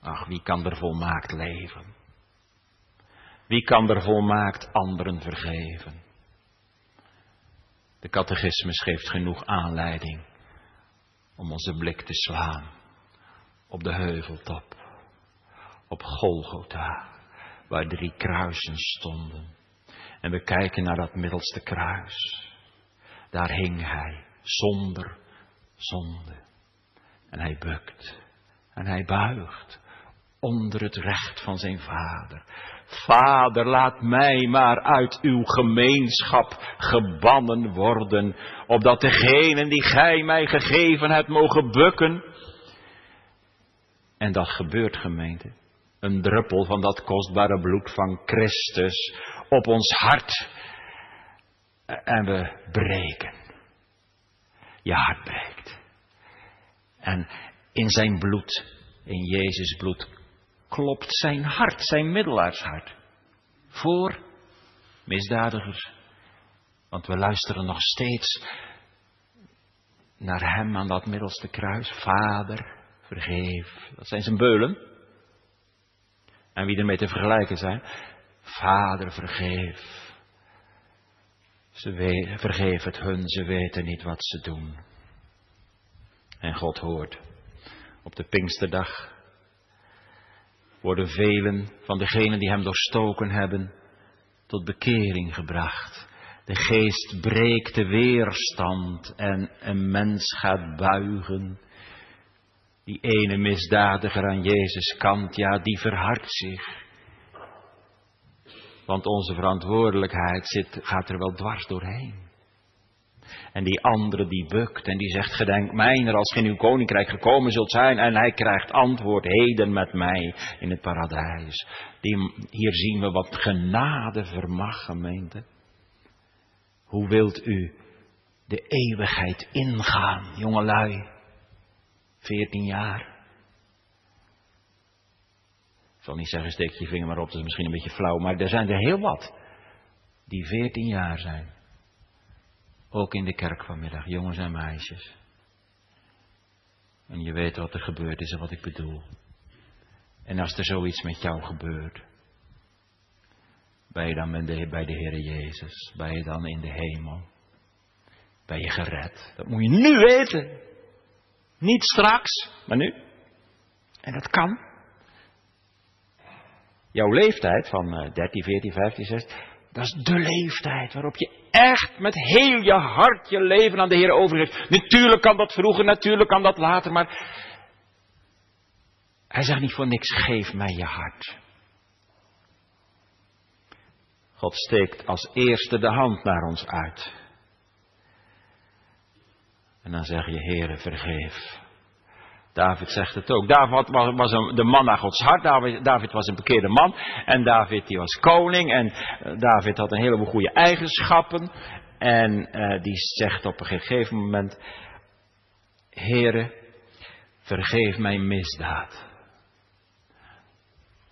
[0.00, 1.94] Ach, wie kan er volmaakt leven?
[3.46, 6.02] Wie kan er volmaakt anderen vergeven?
[8.00, 10.26] De catechismus geeft genoeg aanleiding
[11.36, 12.70] om onze blik te slaan
[13.68, 14.76] op de heuveltop,
[15.88, 17.08] op Golgotha,
[17.68, 19.56] waar drie kruisen stonden.
[20.20, 22.46] En we kijken naar dat middelste kruis.
[23.30, 25.16] Daar hing hij, zonder
[25.74, 26.46] zonde.
[27.30, 28.18] En hij bukt
[28.74, 29.80] en hij buigt
[30.40, 32.42] onder het recht van zijn vader.
[32.84, 41.10] Vader, laat mij maar uit uw gemeenschap gebannen worden, opdat degenen die gij mij gegeven
[41.10, 42.24] hebt mogen bukken.
[44.18, 45.52] En dat gebeurt, gemeente.
[46.00, 49.14] Een druppel van dat kostbare bloed van Christus
[49.48, 50.48] op ons hart
[51.86, 53.34] en we breken.
[54.82, 55.78] Je hart breekt.
[56.98, 57.28] En
[57.72, 58.64] in zijn bloed,
[59.04, 60.08] in Jezus bloed,
[60.68, 62.94] klopt zijn hart, zijn middelaarshart.
[63.68, 64.18] Voor
[65.04, 65.90] misdadigers.
[66.88, 68.44] Want we luisteren nog steeds
[70.16, 71.90] naar hem aan dat middelste kruis.
[71.90, 73.90] Vader, vergeef.
[73.96, 74.78] Dat zijn zijn beulen.
[76.58, 77.82] En wie ermee te vergelijken zijn.
[78.40, 80.12] Vader, vergeef.
[81.70, 84.76] Ze vergeef het hun, ze weten niet wat ze doen.
[86.38, 87.18] En God hoort.
[88.02, 89.12] Op de Pinksterdag
[90.80, 93.72] worden velen van degenen die hem doorstoken hebben
[94.46, 96.08] tot bekering gebracht.
[96.44, 101.58] De geest breekt de weerstand en een mens gaat buigen.
[102.88, 106.86] Die ene misdadiger aan Jezus kant, ja, die verhardt zich.
[108.86, 112.14] Want onze verantwoordelijkheid zit, gaat er wel dwars doorheen.
[113.52, 117.08] En die andere die bukt en die zegt, gedenk mijner als gij in uw koninkrijk
[117.08, 117.98] gekomen zult zijn.
[117.98, 121.66] En hij krijgt antwoord, heden met mij in het paradijs.
[122.00, 122.16] Die,
[122.50, 125.44] hier zien we wat genade vermag, gemeente.
[126.84, 127.74] Hoe wilt u
[128.46, 131.16] de eeuwigheid ingaan, jongelui?
[132.18, 133.16] Veertien jaar.
[135.96, 138.18] Ik zal niet zeggen, steek je vinger maar op, dat is misschien een beetje flauw,
[138.18, 139.32] maar er zijn er heel wat
[140.24, 141.52] die veertien jaar zijn.
[142.90, 145.16] Ook in de kerk vanmiddag, jongens en meisjes.
[147.06, 149.02] En je weet wat er gebeurd is en wat ik bedoel.
[150.24, 152.04] En als er zoiets met jou gebeurt,
[153.88, 154.30] ben je dan
[154.70, 155.94] bij de Heer Jezus?
[155.96, 157.22] Ben je dan in de hemel?
[158.46, 159.32] Ben je gered?
[159.36, 160.60] Dat moet je nu weten.
[161.58, 162.94] Niet straks, maar nu.
[164.00, 164.58] En dat kan.
[166.92, 169.36] Jouw leeftijd van 13, 14, 15, 16,
[169.72, 173.96] dat is de leeftijd waarop je echt met heel je hart je leven aan de
[173.96, 174.70] Heer overgeeft.
[174.70, 177.36] Natuurlijk kan dat vroeger, natuurlijk kan dat later, maar
[179.28, 181.36] hij zegt niet voor niks, geef mij je hart.
[184.34, 187.12] God steekt als eerste de hand naar ons uit.
[189.88, 191.60] En dan zeg je, Heere, vergeef.
[192.52, 193.48] David zegt het ook.
[193.48, 195.42] David was, een, de man naar Gods hart.
[195.82, 196.94] David, was een bekeerde man.
[197.24, 198.72] En David die was koning.
[198.72, 201.50] En uh, David had een heleboel goede eigenschappen.
[201.98, 204.60] En uh, die zegt op een gegeven moment:
[205.90, 206.52] Heere,
[207.38, 209.06] vergeef mijn misdaad.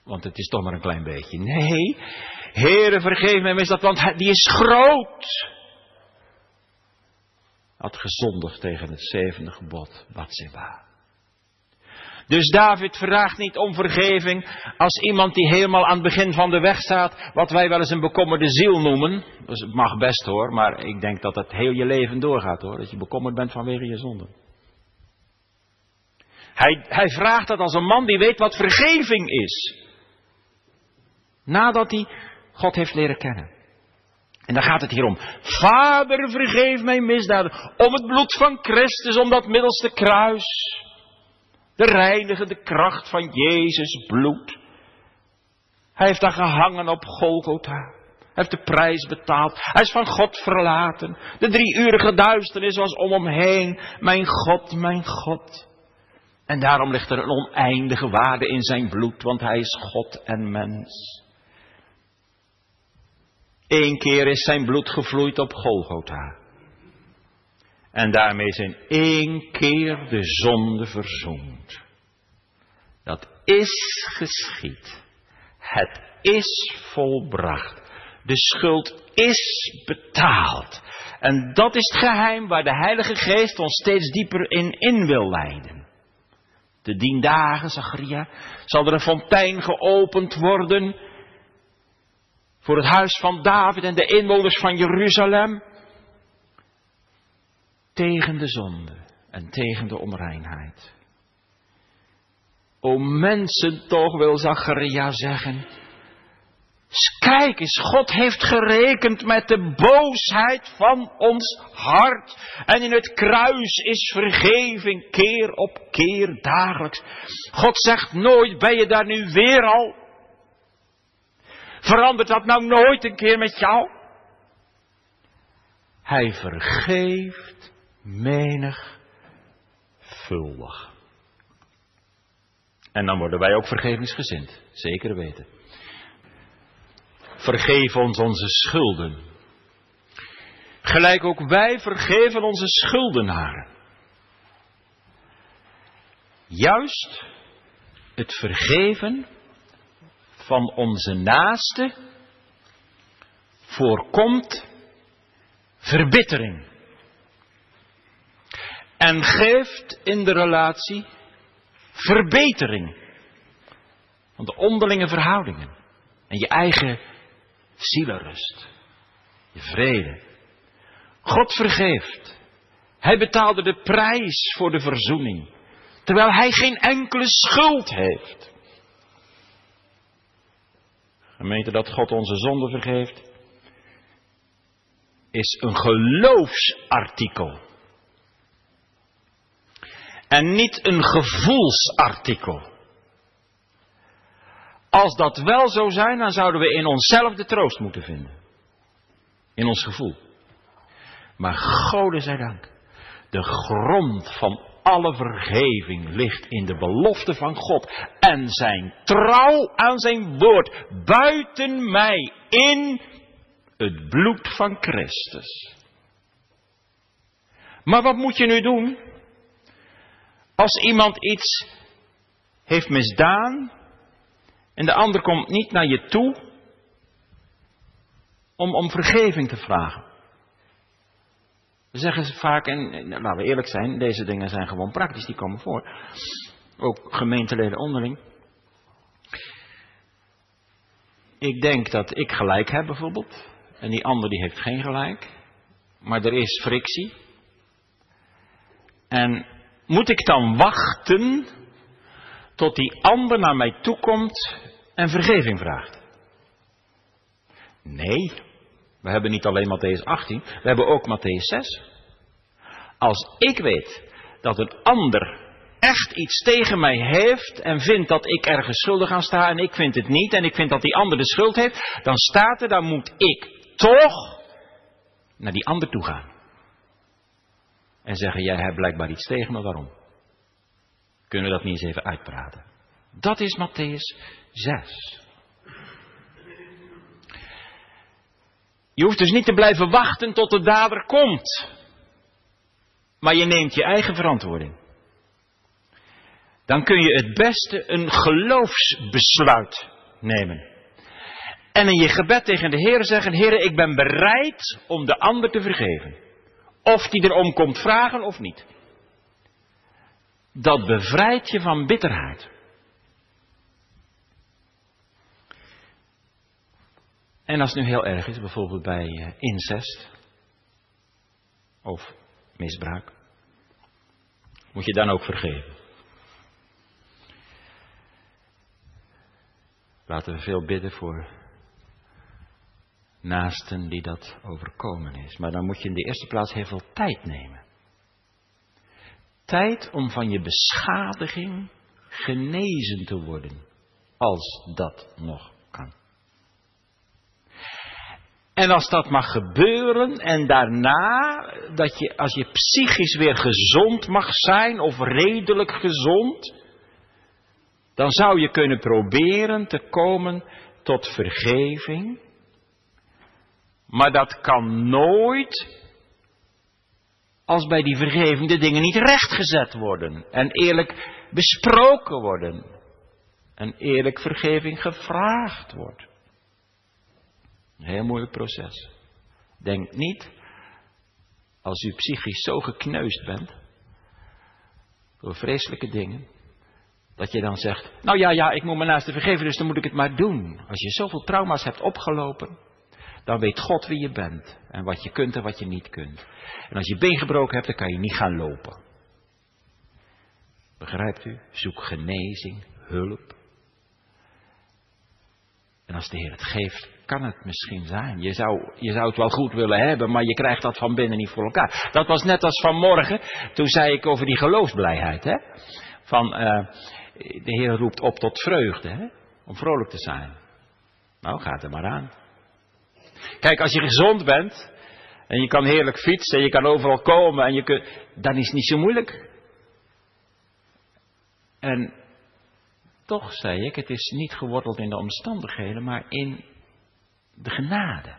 [0.04, 1.38] Want het is toch maar een klein beetje.
[1.38, 1.96] Nee,
[2.52, 5.54] Heere, vergeef mijn misdaad, want die is groot.
[7.76, 10.84] Had gezondigd tegen het zevende gebod, Batseba.
[12.26, 16.60] Dus David vraagt niet om vergeving als iemand die helemaal aan het begin van de
[16.60, 19.24] weg staat, wat wij wel eens een bekommerde ziel noemen.
[19.46, 22.76] Dus het mag best hoor, maar ik denk dat het heel je leven doorgaat hoor,
[22.76, 24.26] dat je bekommerd bent vanwege je zonde.
[26.54, 29.84] Hij, hij vraagt dat als een man die weet wat vergeving is.
[31.44, 32.06] Nadat hij
[32.52, 33.55] God heeft leren kennen.
[34.46, 35.18] En daar gaat het hier om.
[35.40, 37.52] Vader, vergeef mijn misdaden.
[37.76, 40.44] Om het bloed van Christus, om dat middelste kruis.
[41.76, 44.59] De reinigende kracht van Jezus bloed.
[45.94, 47.94] Hij heeft daar gehangen op Golgotha.
[48.18, 49.52] Hij heeft de prijs betaald.
[49.54, 51.18] Hij is van God verlaten.
[51.38, 53.80] De drieurige duisternis was om hem heen.
[54.00, 55.66] Mijn God, mijn God.
[56.46, 60.50] En daarom ligt er een oneindige waarde in zijn bloed, want hij is God en
[60.50, 61.24] mens.
[63.68, 66.37] Eén keer is zijn bloed gevloeid op Golgotha.
[67.92, 71.81] En daarmee zijn één keer de zonde verzoend.
[73.05, 75.02] Dat is geschied.
[75.59, 77.83] Het is volbracht.
[78.22, 80.83] De schuld is betaald.
[81.20, 85.31] En dat is het geheim waar de Heilige Geest ons steeds dieper in in wil
[85.31, 85.87] leiden.
[86.83, 87.70] De dien dagen,
[88.64, 90.96] zal er een fontein geopend worden
[92.66, 95.62] voor het huis van David en de inwoners van Jeruzalem
[97.92, 98.96] tegen de zonde
[99.31, 100.95] en tegen de onreinheid.
[102.80, 105.66] O mensen, toch wil Zacharia zeggen.
[107.18, 112.36] Kijk eens, God heeft gerekend met de boosheid van ons hart.
[112.64, 117.03] En in het kruis is vergeving keer op keer dagelijks.
[117.51, 120.05] God zegt nooit, ben je daar nu weer al?
[121.87, 123.91] Verandert dat nou nooit een keer met jou?
[126.03, 127.72] Hij vergeeft
[128.03, 128.95] menigvuldig.
[132.93, 135.47] En dan worden wij ook vergevingsgezind, zeker weten.
[137.37, 139.18] Vergeef ons onze schulden.
[140.82, 143.68] Gelijk ook wij vergeven onze schuldenaren.
[146.47, 147.24] Juist
[148.14, 149.26] het vergeven
[150.47, 151.94] van onze naaste
[153.61, 154.66] voorkomt
[155.76, 156.64] verbittering.
[158.97, 161.05] En geeft in de relatie
[161.92, 162.97] verbetering
[164.34, 165.76] van de onderlinge verhoudingen
[166.28, 166.99] en je eigen
[167.74, 168.68] zielenrust,
[169.53, 170.20] je vrede.
[171.20, 172.38] God vergeeft.
[172.99, 175.49] Hij betaalde de prijs voor de verzoening,
[176.05, 178.55] terwijl hij geen enkele schuld heeft.
[181.37, 183.30] Gemeente dat God onze zonde vergeeft,
[185.30, 187.59] is een geloofsartikel.
[190.28, 192.62] En niet een gevoelsartikel.
[194.91, 198.34] Als dat wel zou zijn, dan zouden we in onszelf de troost moeten vinden.
[199.55, 200.16] In ons gevoel.
[201.37, 202.70] Maar Gode zij dank.
[203.30, 209.99] De grond van alle vergeving ligt in de belofte van God en zijn trouw aan
[209.99, 213.01] zijn woord buiten mij in
[213.76, 215.74] het bloed van Christus.
[217.84, 218.99] Maar wat moet je nu doen?
[220.55, 221.66] Als iemand iets
[222.64, 223.72] heeft misdaan
[224.74, 226.37] en de ander komt niet naar je toe
[228.57, 230.05] om om vergeving te vragen.
[231.97, 235.34] We zeggen ze vaak, en laten we eerlijk zijn, deze dingen zijn gewoon praktisch, die
[235.34, 235.88] komen voor.
[236.78, 238.18] Ook gemeenteleden onderling.
[241.38, 243.49] Ik denk dat ik gelijk heb bijvoorbeeld.
[243.80, 245.30] En die ander die heeft geen gelijk.
[246.01, 247.12] Maar er is frictie.
[249.09, 249.47] En
[249.86, 251.47] moet ik dan wachten
[252.55, 254.57] tot die ander naar mij toe komt
[254.94, 256.01] en vergeving vraagt?
[257.82, 258.32] Nee,
[259.07, 261.82] we hebben niet alleen Matthäus 18, we hebben ook Matthäus 6.
[262.98, 265.40] Als ik weet dat een ander
[265.78, 269.74] echt iets tegen mij heeft en vindt dat ik ergens schuldig aan sta en ik
[269.74, 272.68] vind het niet en ik vind dat die ander de schuld heeft, dan staat er,
[272.68, 274.40] dan moet ik toch
[275.36, 276.32] naar die ander toe gaan.
[278.04, 279.90] En zeggen, jij hebt blijkbaar iets tegen me, waarom?
[281.28, 282.64] Kunnen we dat niet eens even uitpraten?
[283.20, 285.26] Dat is Matthäus 6.
[288.97, 291.68] Je hoeft dus niet te blijven wachten tot de dader komt.
[293.20, 294.76] Maar je neemt je eigen verantwoording.
[296.66, 299.88] Dan kun je het beste een geloofsbesluit
[300.20, 300.66] nemen.
[301.72, 305.51] En in je gebed tegen de Heer zeggen: Heer, ik ben bereid om de ander
[305.51, 306.14] te vergeven.
[306.82, 308.66] Of die erom komt vragen of niet.
[310.53, 312.49] Dat bevrijdt je van bitterheid.
[317.47, 320.11] En als het nu heel erg is, bijvoorbeeld bij eh, incest
[321.82, 322.14] of
[322.57, 323.12] misbruik,
[324.72, 325.74] moet je dan ook vergeven.
[330.07, 331.28] Laten we veel bidden voor
[333.20, 335.36] naasten die dat overkomen is.
[335.36, 337.64] Maar dan moet je in de eerste plaats heel veel tijd nemen.
[339.44, 341.70] Tijd om van je beschadiging
[342.09, 343.62] genezen te worden,
[344.16, 345.92] als dat nog kan.
[348.57, 351.44] En als dat mag gebeuren en daarna,
[351.74, 356.54] dat je, als je psychisch weer gezond mag zijn of redelijk gezond,
[357.94, 360.44] dan zou je kunnen proberen te komen
[360.82, 362.20] tot vergeving.
[363.86, 365.82] Maar dat kan nooit
[367.44, 372.64] als bij die vergeving de dingen niet rechtgezet worden en eerlijk besproken worden
[373.54, 376.15] en eerlijk vergeving gevraagd wordt.
[377.79, 378.91] Een heel moeilijk proces.
[379.59, 380.31] Denk niet,
[381.62, 383.55] als u psychisch zo gekneusd bent,
[385.20, 386.27] door vreselijke dingen,
[387.16, 389.77] dat je dan zegt, nou ja, ja, ik moet mijn naaste vergeven, dus dan moet
[389.77, 390.61] ik het maar doen.
[390.68, 392.59] Als je zoveel trauma's hebt opgelopen,
[393.24, 396.27] dan weet God wie je bent en wat je kunt en wat je niet kunt.
[396.68, 398.83] En als je been gebroken hebt, dan kan je niet gaan lopen.
[400.79, 401.41] Begrijpt u?
[401.51, 403.36] Zoek genezing, hulp.
[405.87, 408.22] En als de Heer het geeft, kan het misschien zijn.
[408.22, 411.18] Je zou, je zou het wel goed willen hebben, maar je krijgt dat van binnen
[411.18, 411.89] niet voor elkaar.
[411.93, 413.20] Dat was net als vanmorgen,
[413.55, 415.24] toen zei ik over die geloofsblijheid.
[415.24, 415.37] Hè?
[416.03, 416.66] Van, uh,
[417.18, 419.07] de Heer roept op tot vreugde, hè?
[419.47, 420.32] om vrolijk te zijn.
[421.20, 422.11] Nou, gaat er maar aan.
[423.41, 424.72] Kijk, als je gezond bent
[425.26, 427.84] en je kan heerlijk fietsen en je kan overal komen en je kunt,
[428.14, 429.30] dan is het niet zo moeilijk.
[431.61, 431.93] En
[433.07, 436.44] toch zei ik, het is niet geworteld in de omstandigheden, maar in
[437.34, 438.14] de genade.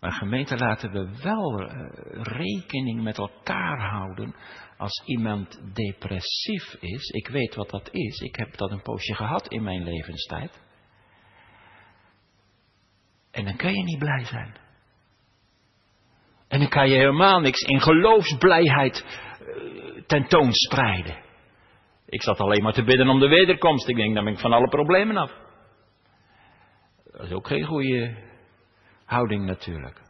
[0.00, 4.34] Maar gemeente laten we wel eh, rekening met elkaar houden
[4.76, 7.08] als iemand depressief is.
[7.08, 8.18] Ik weet wat dat is.
[8.18, 10.62] Ik heb dat een poosje gehad in mijn levenstijd.
[13.30, 14.56] En dan kan je niet blij zijn.
[16.48, 21.21] En dan kan je helemaal niks in geloofsblijheid eh, tentoonspreiden.
[22.12, 23.88] Ik zat alleen maar te bidden om de wederkomst.
[23.88, 25.32] Ik denk, dan ben ik van alle problemen af.
[27.04, 28.16] Dat is ook geen goede
[29.04, 30.00] houding natuurlijk.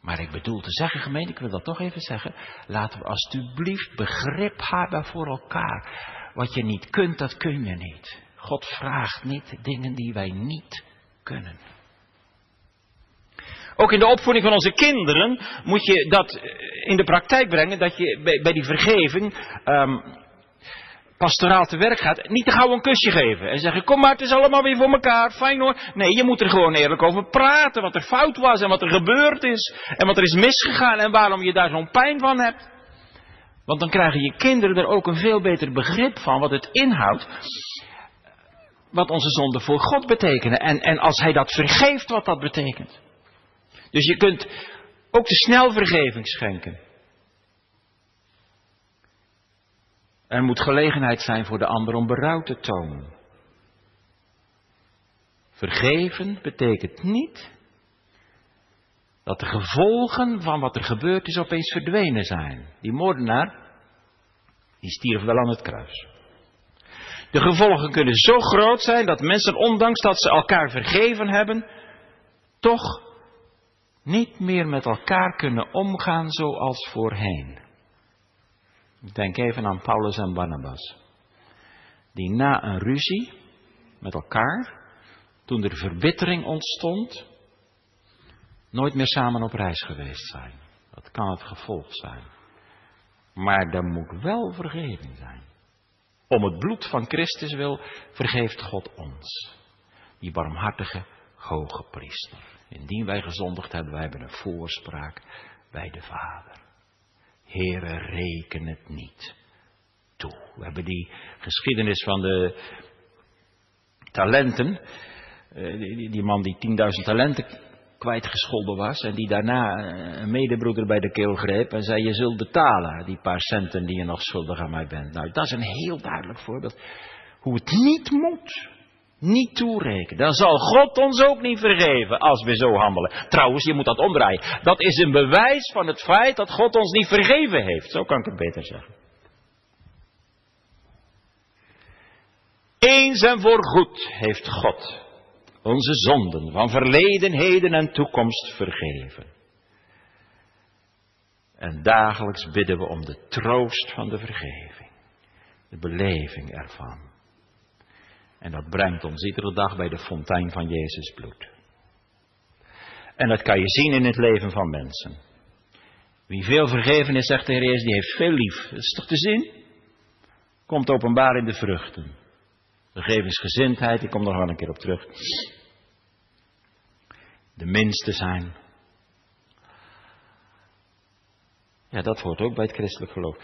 [0.00, 2.34] Maar ik bedoel te zeggen, gemeente, ik wil dat toch even zeggen.
[2.66, 5.88] Laten we alsjeblieft begrip hebben voor elkaar.
[6.34, 8.22] Wat je niet kunt, dat kun je niet.
[8.36, 10.84] God vraagt niet dingen die wij niet
[11.22, 11.58] kunnen.
[13.76, 16.40] Ook in de opvoeding van onze kinderen moet je dat
[16.84, 19.34] in de praktijk brengen, dat je bij, die vergeving
[19.64, 20.26] um,
[21.18, 24.20] pastoraal te werk gaat, niet te gauw een kusje geven en zeggen, kom maar, het
[24.20, 25.76] is allemaal weer voor elkaar, fijn hoor.
[25.94, 28.88] Nee, je moet er gewoon eerlijk over praten, wat er fout was en wat er
[28.88, 32.68] gebeurd is en wat er is misgegaan en waarom je daar zo'n pijn van hebt.
[33.64, 37.26] Want dan krijgen je kinderen er ook een veel beter begrip van wat het inhoudt,
[38.90, 40.58] wat onze zonden voor God betekenen.
[40.58, 43.00] En, en als hij dat vergeeft, wat dat betekent.
[43.90, 44.46] Dus je kunt
[45.10, 46.78] ook te snel vergeving schenken.
[50.28, 53.16] Er moet gelegenheid zijn voor de ander om berouw te tonen.
[55.50, 57.56] Vergeven betekent niet
[59.24, 62.66] dat de gevolgen van wat er gebeurd is opeens verdwenen zijn.
[62.80, 63.54] Die moordenaar,
[64.80, 66.06] die stierf wel aan het kruis.
[67.30, 71.66] De gevolgen kunnen zo groot zijn dat mensen, ondanks dat ze elkaar vergeven hebben,
[72.60, 73.02] toch
[74.02, 77.67] niet meer met elkaar kunnen omgaan zoals voorheen.
[79.00, 80.96] Denk even aan Paulus en Barnabas.
[82.12, 83.32] Die na een ruzie
[83.98, 84.80] met elkaar,
[85.44, 87.26] toen er verbittering ontstond,
[88.70, 90.52] nooit meer samen op reis geweest zijn.
[90.90, 92.22] Dat kan het gevolg zijn.
[93.34, 95.42] Maar er moet wel vergeving zijn.
[96.28, 97.80] Om het bloed van Christus wil,
[98.12, 99.56] vergeeft God ons.
[100.18, 102.38] Die barmhartige hoge priester.
[102.68, 105.22] Indien wij gezondigd hebben, wij hebben een voorspraak
[105.70, 106.67] bij de Vader.
[107.48, 109.34] Heere, reken het niet
[110.16, 110.36] toe.
[110.56, 112.54] We hebben die geschiedenis van de
[114.10, 114.80] talenten.
[115.52, 116.56] Eh, die, die man die
[117.00, 117.46] 10.000 talenten
[117.98, 119.72] kwijtgescholden was en die daarna
[120.20, 123.96] een medebroeder bij de keel greep en zei: Je zult betalen die paar centen die
[123.96, 125.14] je nog schuldig aan mij bent.
[125.14, 126.76] Nou, dat is een heel duidelijk voorbeeld
[127.40, 128.68] hoe het niet moet
[129.18, 130.16] niet toerekenen.
[130.16, 133.12] Dan zal God ons ook niet vergeven als we zo handelen.
[133.28, 134.42] Trouwens, je moet dat omdraaien.
[134.62, 137.90] Dat is een bewijs van het feit dat God ons niet vergeven heeft.
[137.90, 138.94] Zo kan ik het beter zeggen.
[142.78, 145.06] Eens en voorgoed heeft God
[145.62, 149.26] onze zonden van verleden, heden en toekomst vergeven.
[151.56, 154.90] En dagelijks bidden we om de troost van de vergeving,
[155.70, 157.07] de beleving ervan.
[158.38, 161.48] En dat brengt ons iedere dag bij de fontein van Jezus bloed.
[163.16, 165.16] En dat kan je zien in het leven van mensen.
[166.26, 168.68] Wie veel vergeven is, zegt de Heer Jezus, die heeft veel lief.
[168.68, 169.52] Dat is toch te zien?
[170.66, 172.16] Komt openbaar in de vruchten.
[172.92, 175.06] Vergevingsgezindheid, ik kom nog wel een keer op terug.
[177.54, 178.56] De minste zijn.
[181.88, 183.36] Ja, dat hoort ook bij het christelijk geloof.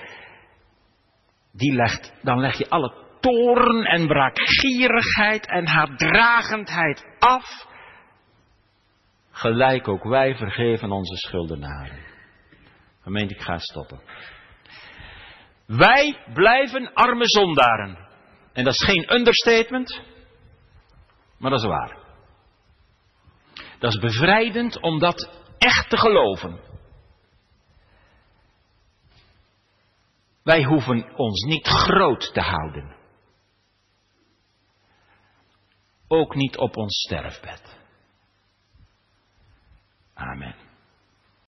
[1.52, 7.66] Die legt, dan leg je alle toorn en braakgierigheid en haatdragendheid af.
[9.30, 12.04] Gelijk ook wij vergeven onze schuldenaren.
[13.02, 14.00] Gemeente, ik ga stoppen.
[15.66, 17.98] Wij blijven arme zondaren.
[18.52, 20.00] En dat is geen understatement,
[21.38, 21.98] maar dat is waar.
[23.78, 26.60] Dat is bevrijdend om dat echt te geloven.
[30.42, 33.02] Wij hoeven ons niet groot te houden.
[36.08, 37.76] Ook niet op ons sterfbed.
[40.14, 40.63] Amen.